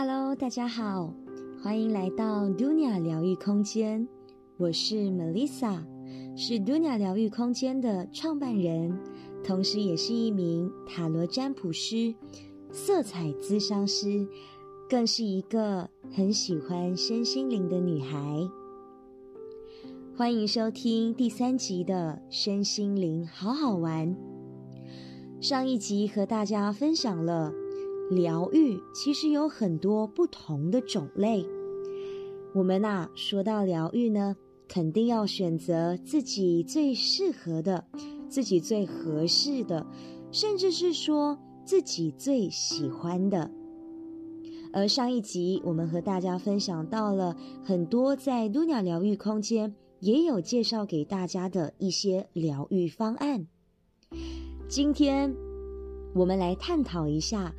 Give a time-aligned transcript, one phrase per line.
[0.00, 1.12] Hello，大家好，
[1.60, 4.06] 欢迎来到 Dunia 疗愈空间。
[4.56, 5.82] 我是 Melissa，
[6.36, 8.96] 是 Dunia 疗愈空间的创办人，
[9.42, 12.14] 同时也是一名塔罗占卜师、
[12.70, 14.24] 色彩咨商师，
[14.88, 18.48] 更是一个很喜欢身心灵的女孩。
[20.16, 24.16] 欢迎收听第三集的身心灵好好玩。
[25.40, 27.52] 上一集和大家分享了。
[28.10, 31.46] 疗愈其实有很多不同的种类。
[32.54, 34.34] 我们呐，说到疗愈呢，
[34.66, 37.84] 肯定要选择自己最适合的、
[38.28, 39.86] 自己最合适的，
[40.32, 43.50] 甚至是说自己最喜欢的。
[44.72, 53.46] 而上一集我们和大家分享到了很多在露鸟疗愈空间也有介绍给大家的一些疗愈方案。
[54.66, 55.34] 今天
[56.14, 57.54] 我们来探讨一下。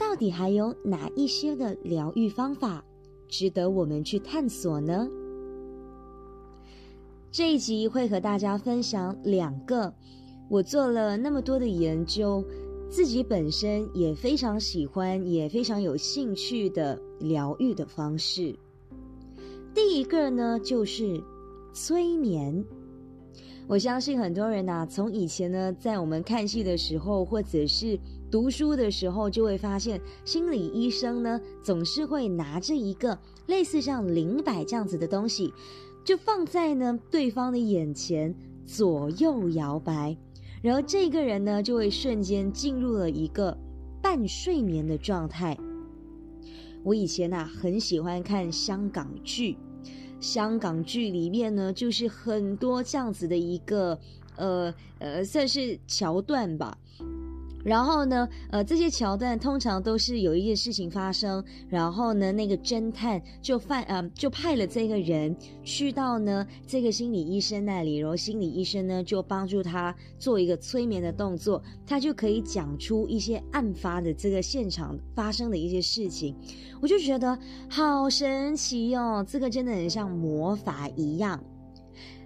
[0.00, 2.82] 到底还有哪一些的疗愈方法
[3.28, 5.06] 值得我们去探索呢？
[7.30, 9.92] 这一集会和大家分享两个
[10.48, 12.42] 我做了那么多的研究，
[12.88, 18.58] 自己本身也非常喜欢、也非常有兴趣的疗愈的方式。
[19.74, 21.22] 第一个呢，就是
[21.74, 22.64] 催眠。
[23.68, 27.96] 我相信很多人呐，从以前呢，在我们看戏的时候，或者是
[28.30, 35.52] 读书的时候就会发现，心理医生呢总是会拿着一个类似像灵摆这样子的东西，
[36.04, 40.16] 就放在呢对方的眼前左右摇摆，
[40.62, 43.56] 然后这个人呢就会瞬间进入了一个
[44.00, 45.58] 半睡眠的状态。
[46.82, 49.56] 我以前呐很喜欢看香港剧，
[50.20, 53.98] 香港剧里面呢就是很多这样子的一个
[54.36, 56.78] 呃呃算是桥段吧。
[57.64, 76.34] 然后呢，呃，这些桥段通常都是有一件事情发生，然后呢，那个侦探就犯呃，就派了这个人去到呢这个心理医生那里，然后心理医生呢就帮助他做一个催眠的动作，他就可以讲出一些案发的这个现场发生的一些事情，
[76.80, 77.38] 我就觉得
[77.68, 81.42] 好神奇哦，这个真的很像魔法一样。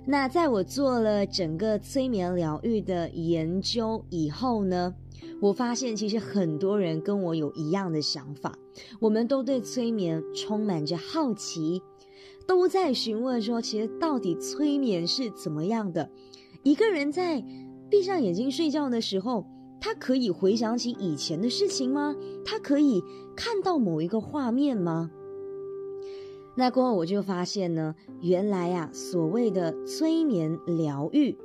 [0.07, 4.95] 那在我做了整个催眠疗愈的研究以后呢？
[5.41, 8.59] 我发现，其实很多人跟我有一样的想法，
[9.01, 11.83] 我们都对催眠充满着好奇，
[12.47, 16.11] 都在询问说，其实到底催眠是怎么样的？
[16.63, 17.45] 一个人在
[17.91, 19.47] 闭上眼睛睡觉的时候，
[19.81, 22.17] 他可以回想起以前的事情吗？
[22.45, 23.03] 他可以
[23.37, 25.11] 看到某一个画面吗？
[26.57, 31.37] 那过后我就发现呢，原来啊，所谓的催眠疗愈。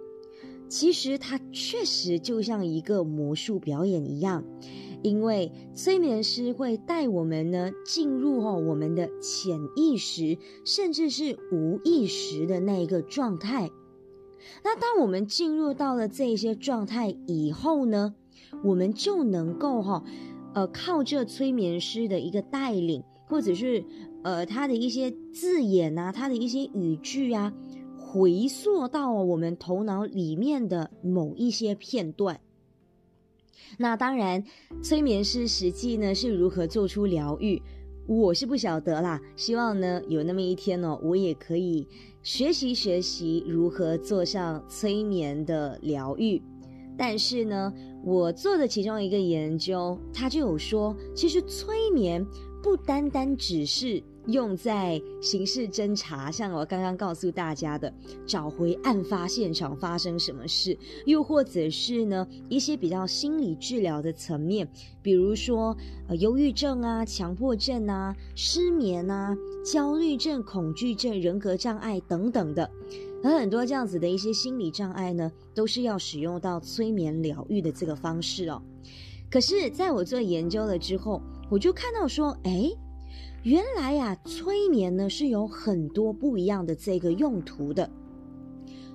[0.69, 4.43] 其实它确实就像一个魔术表演一样，
[5.01, 13.71] 因为催眠师会带我们呢进入哦我们的潜意识，甚至是无意识的那一个状态。
[14.63, 18.13] 那当我们进入到了这些状态以后呢，
[18.63, 20.03] 我们就能够哈，
[20.53, 23.83] 呃，靠这催眠师的一个带领，或者是
[24.23, 27.53] 呃他的一些字眼啊，他的一些语句啊。
[28.11, 32.39] 回溯到我们头脑里面的某一些片段。
[33.77, 34.43] 那当然，
[34.81, 37.61] 催眠师实际呢是如何做出疗愈，
[38.07, 39.21] 我是不晓得啦。
[39.35, 41.87] 希望呢有那么一天呢，我也可以
[42.23, 46.41] 学习学习如何做上催眠的疗愈。
[46.97, 47.71] 但是呢，
[48.03, 52.25] 我做的其中一个研究，他就有说，其实催眠
[52.63, 54.01] 不单单只是。
[54.31, 57.93] 用在刑事侦查，像我刚刚告诉大家的，
[58.25, 64.67] 找回案发现场发生什么事，又或者是呢一些比较心理治疗的层面，
[65.01, 65.75] 比如说
[66.07, 72.69] 呃忧郁症啊、强迫症啊、失眠啊、焦虑症、恐惧症、人格障碍等等的，
[73.23, 78.61] 而很多这样子的一些心理障碍呢，都是要使用到催眠疗愈的这个方式哦。
[79.29, 82.71] 可是，在我做研究了之后，我就看到说，哎。
[83.43, 87.89] 原来呀，催眠呢是有很多不一样的这个用途的。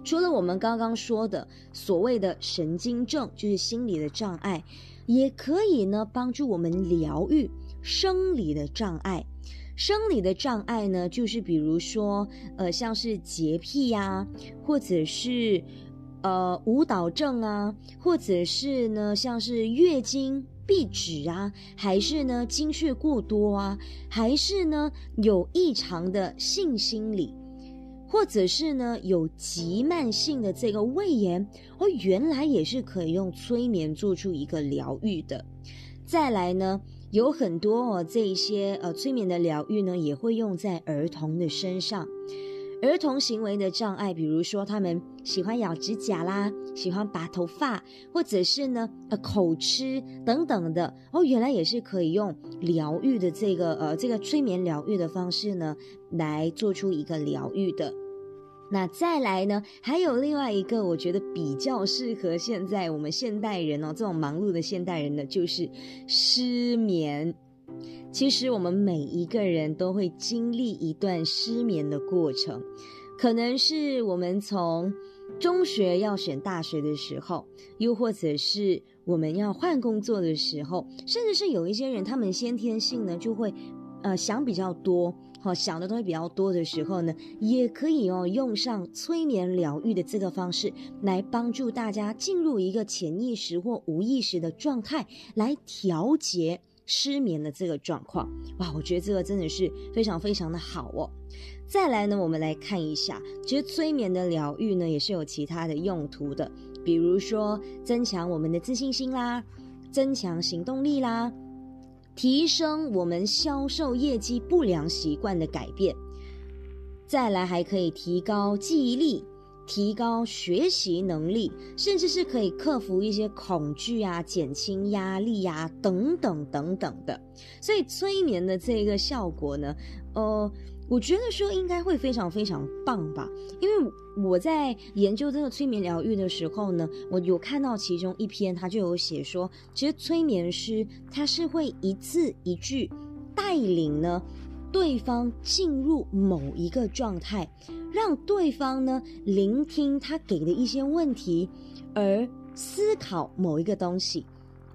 [0.04, 4.62] 除了我们刚刚说的所谓的神经症，就是心理的障碍，
[5.06, 7.50] 也可以呢帮助我们疗愈
[7.80, 9.24] 生理的障碍。
[9.76, 12.28] 生理的障碍呢，就是比如说，
[12.58, 14.26] 呃，像是洁癖呀，
[14.62, 15.64] 或者是
[16.22, 20.46] 呃舞蹈症啊，或者是呢像是月经。
[20.66, 23.78] 壁纸啊，还是呢精血过多啊，
[24.08, 27.34] 还是呢有异常的性心理，
[28.06, 31.46] 或者是呢有急慢性的这个胃炎，
[31.78, 35.44] 哦，原来也是可以用催眠做出一个疗愈的。
[36.06, 42.06] 再来呢，有很多哦，这一些呃催眠的疗愈呢，也会用在儿童的身上。
[42.82, 47.82] 儿童行为的障碍，比如说他们喜欢咬指甲啦，喜欢拔头发，
[48.12, 55.76] 或者是呢呃口吃等等的哦，原来也是可以用疗愈的这个呃这个催眠疗愈的方式呢，
[56.10, 57.92] 来做出一个疗愈的。
[58.70, 65.68] 那再来呢，还有另外一个，我觉得比较适合现在我们现代人哦，这种忙碌的现代人呢，就是
[66.08, 67.34] 失眠。
[68.10, 72.62] 其实我们每一个人都会经历一段失眠的过程，
[73.18, 74.92] 可能是我们从
[75.38, 77.46] 中学要选大学的时候，
[77.78, 83.52] 又或者是我们要换工作的时候，甚至是有一些人他们先天性呢就会
[84.02, 90.72] 呃想比较多，好想的东西比较多的时候呢，也可以哦用上催眠疗愈的这个方式
[91.02, 96.60] 来帮助大家进入一个潜意识或无意识的状态，来调节。
[96.86, 101.08] 失眠的这个状况，哇，我觉得这个真的是非常非常的好哦。
[101.66, 106.50] 再来呢，我们来看一下，其实催眠的疗愈呢，也是有其他的用途的，
[106.84, 109.42] 比如说增强我们的自信心啦，
[109.90, 111.32] 增强行动力啦，
[112.14, 115.94] 提升我们销售业绩不良习惯的改变，
[117.06, 119.24] 再来还可以提高记忆力。
[119.66, 127.18] 提高学习能力，甚至是可以克服一些恐惧啊、减轻压力啊等等等等的。
[127.62, 129.74] 所以催眠的这个效果呢，
[130.12, 130.52] 呃，
[130.88, 133.28] 我觉得说应该会非常非常棒吧。
[133.60, 142.90] 因为我在研究这个催眠疗愈的时候呢，我有看到其中一篇，他就有写说，其实催眠师他是会一字一句
[143.34, 144.22] 带领呢。
[144.70, 147.48] 对方进入某一个状态，
[147.92, 151.48] 让对方呢聆听他给的一些问题，
[151.94, 154.26] 而思考某一个东西。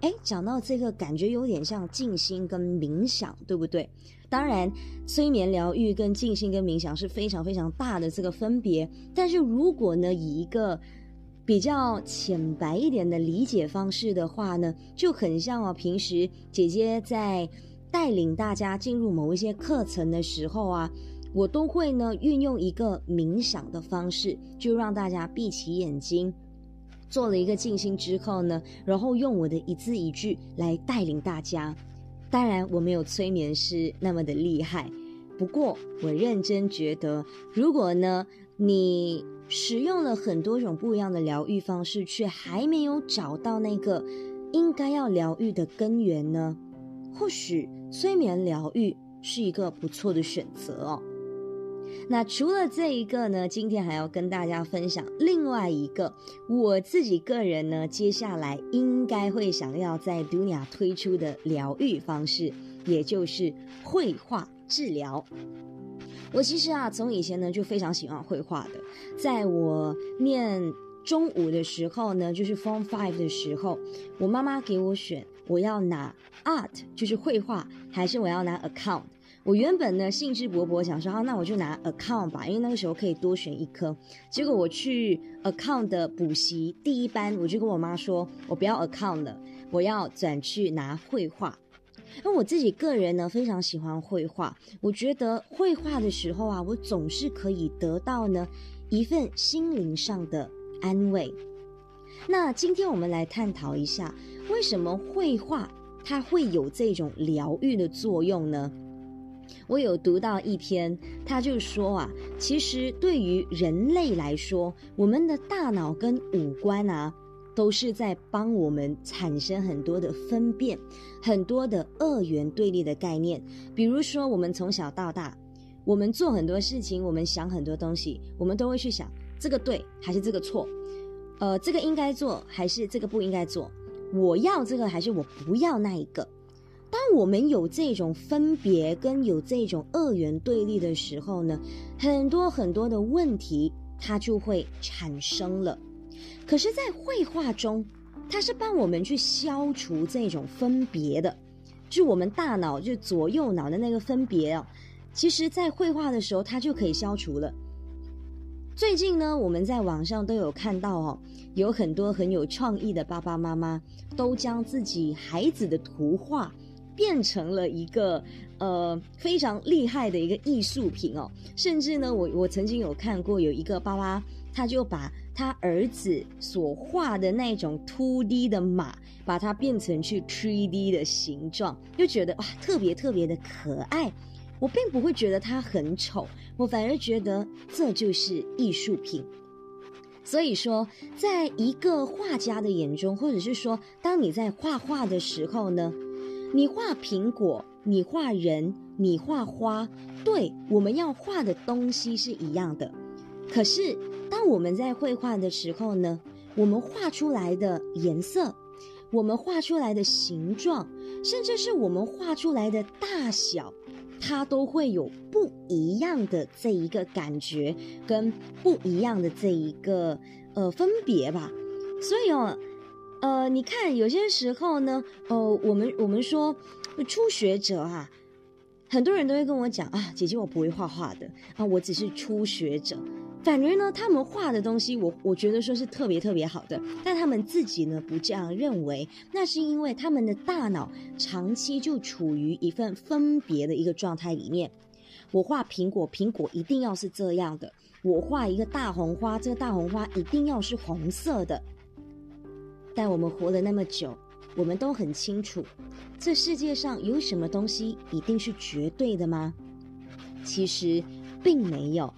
[0.01, 3.90] 哎，讲到这个，感觉有点像静心跟冥想，对不对？
[4.30, 4.72] 当然，
[5.07, 8.90] 催眠疗愈跟静心跟冥想是非常非常大的这个分别。
[9.13, 10.80] 但是如果呢，以一个
[11.46, 17.50] 比较浅白一点的理解方式的话呢，就很像哦，平时姐姐在。
[17.92, 20.92] 带领大家进入某一些课程的时候啊，
[21.34, 26.31] 我都会呢运用一个冥想的方式，就让大家闭起眼睛，
[27.09, 31.75] 做了一个静心之后呢，然后用我的一字一句来带领大家。
[32.29, 34.89] 当然，我没有催眠师那么的厉害，
[35.38, 38.25] 不过我认真觉得，如果呢
[38.56, 44.03] 你使用了很多种不一样的疗愈方式，却还没有找到那个
[44.51, 46.56] 应该要疗愈的根源呢？
[47.15, 51.01] 或许催眠疗愈是一个不错的选择哦。
[52.11, 56.11] 那除了这一个呢，今天还要跟大家分享另外一个
[56.47, 62.51] 我自己个人呢，接下来应该会想要在 Dunia 推出的疗愈方式，
[62.85, 63.53] 也就是
[63.83, 65.23] 绘画治疗。
[66.33, 68.81] 我其实啊，从以前呢就非常喜欢绘画的，
[69.15, 70.59] 在我念
[71.06, 73.77] 中午的时候呢，就是 Form Five 的时候，
[74.17, 75.23] 我妈妈给我选。
[75.47, 76.13] 我要拿
[76.44, 79.01] art 就是绘画，还是我要拿 account？
[79.50, 83.98] 我原本呢兴致勃勃想说，啊，那我就拿 account 吧，因为那个时候可以多选一科。
[84.30, 89.36] 结果我去 account 的补习第一班，我就跟我妈说，我不要 account 了，
[89.71, 91.57] 我要转去拿绘画。
[92.23, 98.47] 那我自己个人呢非常喜欢绘画，我觉得绘画的时候啊，我总是可以得到呢
[98.90, 100.47] 一份心灵上的
[100.83, 101.33] 安慰。
[102.28, 104.14] 那今天我们来探讨一下。
[104.52, 105.68] 为什么绘画
[106.04, 108.71] 它会有这种疗愈的作用呢？
[109.68, 117.13] 我有读到一篇，他就说啊，其实对于人类来说，我们的大脑跟五官啊，
[117.56, 120.77] 都是在帮我们产生很多的分辨，
[121.21, 123.41] 很多的二元对立的概念。
[123.75, 125.37] 比如说，我们从小到大，
[125.85, 130.68] 我们做很多事情，我们想很多东西，我们都会去想这个对还是这个错，
[131.39, 133.71] 呃，这个应该做还是这个不应该做。
[134.13, 136.27] 我要这个还是我不要那一个？
[136.92, 141.60] 当我们有这种分别跟有这种二元对立的时候呢，
[141.98, 145.78] 很多很多的问题它就会产生了。
[146.48, 147.86] 可是，在绘画中，
[148.30, 151.38] 它是帮我们去消除这种分别的，
[151.90, 154.66] 就我们大脑就左右脑的那个分别哦，
[155.14, 157.54] 其实在绘画的时候，它就可以消除了。
[158.76, 161.19] 最近呢，我们在网上都有看到哦，
[161.54, 163.81] 有很多很有创意的爸爸妈妈
[164.16, 166.52] 都将自己孩子的图画
[166.99, 168.21] 变成了一个
[168.57, 171.31] 呃非常厉害的一个艺术品哦。
[171.56, 174.21] 甚至呢，我我曾经有看过有一个爸爸，
[174.53, 184.11] 他就把他儿子所画的那种 two D 的马，把它变成去 ted 的形状，就觉得哇，特别特别的可爱。
[184.59, 186.27] 我并不会觉得它很丑，
[186.57, 189.23] 我反而觉得这就是艺术品。
[190.25, 195.91] 所以说，在一个画家的眼中，或者是说，当你在画画的时候呢，
[196.51, 199.87] 你画苹果，你画人，你画花，
[200.23, 202.91] 对，我们要画的东西是一样的。
[203.51, 203.97] 可是，
[204.29, 206.19] 当我们在绘画的时候呢，
[206.56, 208.53] 我们画出来的颜色，
[209.11, 210.87] 我们画出来的形状，
[211.23, 213.73] 甚至是我们画出来的大小。
[214.21, 217.73] 它都会有不一样的这一个感觉，
[218.06, 220.19] 跟不一样的这一个
[220.56, 221.49] 呃分别吧。
[222.01, 222.57] 所以哦，
[223.21, 226.56] 呃，你看有些时候呢，呃，我们我们说
[227.07, 228.09] 初学者啊，
[228.90, 232.97] 很多人都会跟我讲啊，姐姐我不会画画的啊，我只是初学者。
[233.44, 244.71] 反而呢，他们画的东西，我我觉得说是特别特别好的，但他们自己呢不这样认为，那是因为他们的大脑长期就处于一份分别的一个状态里面。
[245.31, 247.69] 我画苹果，苹果一定要是这样的；
[248.02, 251.61] 我画一个大红花，这个大红花一定要是红色的。
[252.99, 254.13] 但我们活了那么久，
[254.57, 255.63] 我们都很清楚，
[256.19, 259.53] 这世界上有什么东西一定是绝对的吗？
[260.44, 261.01] 其实
[261.41, 262.13] 并没有。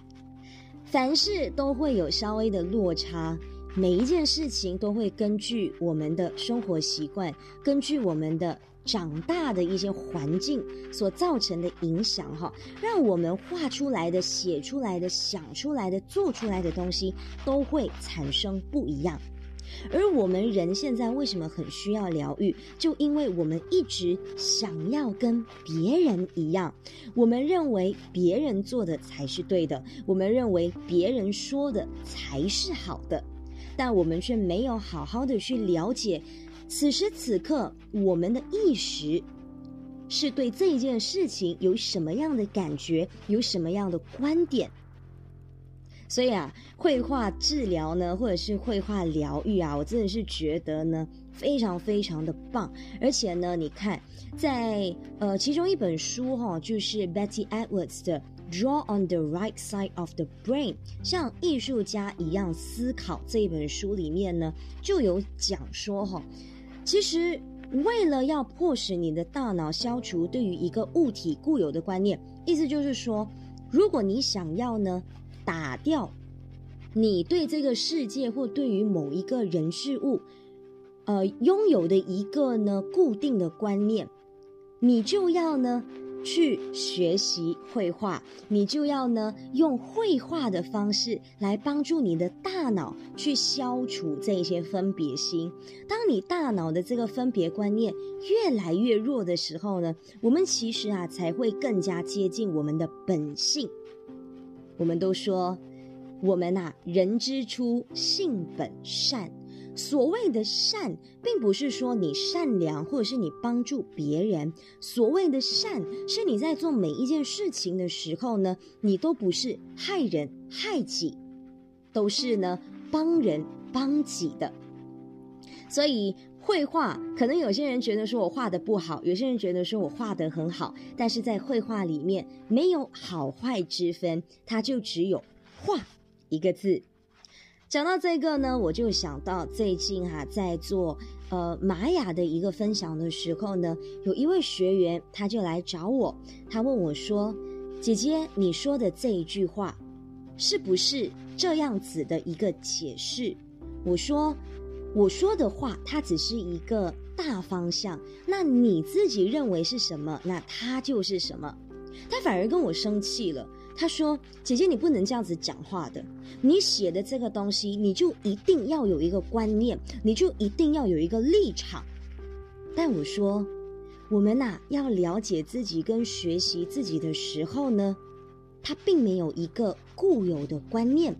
[0.84, 3.38] 凡事都会有稍微的落差，
[3.76, 10.60] 每一件事情都会根据我们的生活习惯，根据我们的长大的一些环境
[10.92, 19.16] 所造成的影响，哈，让我们画出来的、写出来的、想出来的、做出来的东西都会产生不一样。
[19.92, 22.54] 而我们人现在为什么很需要疗愈？
[22.78, 26.74] 就因为我们一直想要跟别人一样，
[27.14, 33.22] 我们认为别人做的才是对的，我们认为别人说的才是好的，
[33.76, 36.22] 但我们却没有好好的去了解，
[36.68, 39.22] 此时此刻我们的意识
[40.08, 44.70] 是对这件事情有什么样的感觉，有什么样的观点。
[46.12, 52.70] 所以啊，绘画治疗呢，或者是绘画疗愈啊，我真的是觉得呢，非常非常的棒。
[53.00, 53.98] 而且呢，你看，
[54.36, 58.20] 在呃其中一本书哈，就是 Betty Edwards 的
[58.52, 64.52] 《Draw on the Right Side of the Brain》，像艺术家一样思考这一本书里面呢，
[64.82, 66.22] 就有讲说哈，
[66.84, 67.40] 其实
[67.72, 73.26] 为了要迫使你的大脑消除对于一个物体固有的观念，意思就是说，
[73.70, 75.02] 如果你想要呢。
[75.44, 76.10] 打掉
[76.94, 80.20] 你对这个世界或对于某一个人事物，
[81.06, 84.08] 呃，拥有的一个呢固定的观念，
[84.78, 85.82] 你就要呢
[86.22, 95.50] 去学习绘画，你就要呢用绘画的方式来帮助你的大脑去消除这些分别心。
[95.88, 97.92] 当你大脑的这个分别观念
[98.28, 103.68] 越来越弱的时候呢，我们其实啊才会更加接近我们的本性。
[104.76, 105.58] 我们都说，
[106.22, 109.30] 我们呐，人之初，性本善。
[109.74, 114.52] 所谓的善，并不是说你善良，或者是你帮助别人。
[114.80, 121.16] 所谓的善，是你在做每一件事情的时候呢，你都不是害人害己，
[121.92, 122.58] 都是呢
[122.90, 124.52] 帮人帮己的。
[125.68, 126.14] 所以。
[126.44, 135.22] 绘画可能有些人觉得说我画的不好，有些人觉得说我画的很好，但是在绘画里面没有好坏之分，它就只有
[135.62, 135.78] 画
[136.28, 136.82] 一个字。
[137.68, 140.98] 讲到这个呢，我就想到最近哈在做
[141.30, 146.12] 呃玛雅的一个分享的时候呢，有一位学员他就来找我，
[146.50, 147.32] 他问我说
[147.80, 149.78] ：“姐姐，你说的这一句话
[150.36, 153.34] 是不是这样子的一个解释？”
[153.86, 154.36] 我说。
[154.94, 157.98] 我说的话，它只是一个大方向。
[158.26, 160.20] 那你自己认为是什么？
[160.22, 161.56] 那它就是什么。
[162.10, 163.46] 他反而跟我生气了。
[163.74, 166.04] 他说：“姐姐，你不能这样子讲话的。
[166.42, 171.82] 你写的这个东西，你就一定要有一个观念，你就一定要有一个立场。”
[172.76, 173.46] 但我说，
[174.10, 177.96] 我们呐，要了解自己跟学习自己的时候呢，
[178.62, 181.16] 他并没有一个固有的观念，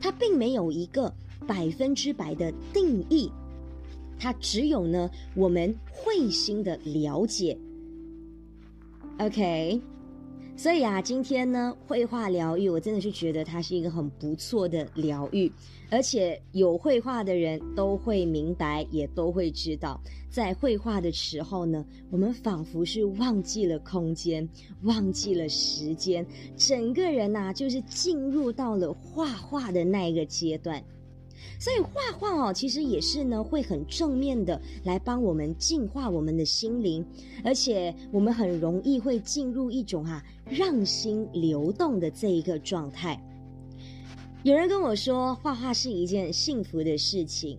[0.00, 1.12] 他并没有一个。
[1.46, 3.30] 百分之百的定义，
[4.18, 7.56] 它只有呢我们会心的了解。
[9.18, 9.80] OK，
[10.56, 15.50] 所以啊，今天呢绘画疗愈，我真的是觉得它是一个很不错的疗愈，
[15.90, 24.48] 而且有绘画的人都会明白，也都会知道，在绘画的时候呢，我们仿佛是忘记了空间，
[24.84, 26.24] 忘记了时间，
[26.56, 30.82] 整个人呐就是进入到了画画的那一个阶段。
[31.58, 37.04] 所以画画哦，其实也是呢，会很正面的来帮我们净化我们的心灵，
[37.44, 43.22] 而且我们很容易会进入一种哈让心流动的这一个状态。
[44.42, 47.58] 有人跟我说，画画是一件幸福的事情，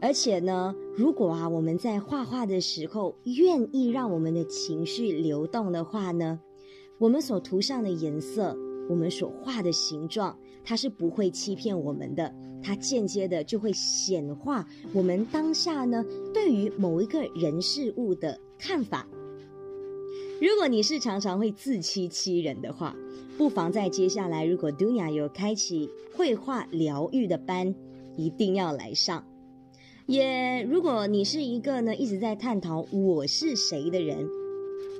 [0.00, 6.40] 而且呢，如果啊我们在画画的时候愿意让我们的情绪流动的话呢，
[6.98, 8.56] 我们所涂上的颜色，
[8.88, 10.34] 我们所画的形状，
[10.64, 19.06] 它是不会欺骗我们的，它间接的就会显化我们当下呢对于某一个人事物的看法。
[20.40, 22.96] 如果你是常常会自欺欺人的话，
[23.38, 27.74] 不妨在接下来，如果 Dunya 有开启绘画疗愈的班，
[28.16, 29.24] 一定要来上。
[30.06, 34.28] 也如果你是一个呢一直在探讨我是谁的人，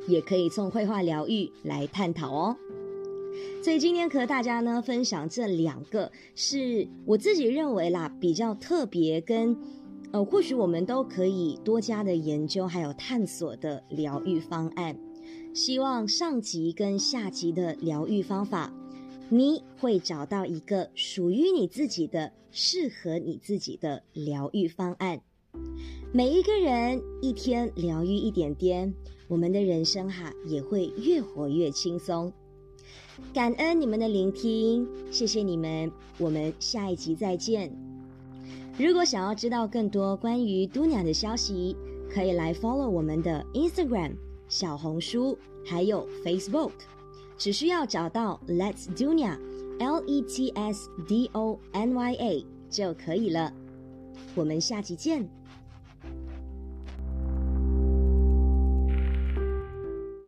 [0.07, 2.57] 也可以从绘画疗愈来探讨哦。
[3.62, 9.57] 所以今天和大家呢分享这两个，是我自己认为啦比较特别，跟
[10.11, 14.97] 呃或许我们都可以多加的研究还有探索的疗愈方案。
[15.55, 18.73] 希望上集跟下集的疗愈方法，
[19.29, 25.21] 你会找到一个属于你自己的、适合你自己的疗愈方案。
[26.12, 28.93] 每一个人一天疗愈一点点，
[29.29, 32.33] 我们的人生哈也会越活越轻松。
[33.33, 37.71] 感恩你们的聆听，谢谢你们，我们下一集再见。
[38.79, 41.77] 如果想要知道更多关于嘟娘的消息，
[42.11, 44.13] 可以来 follow 我们的 Instagram。
[44.49, 46.73] 小红书还有 Facebook，
[47.39, 53.53] 只需要找到 Let's Dunya，L E T S D O N Y A 就可以了。
[54.35, 55.29] 我们下期见。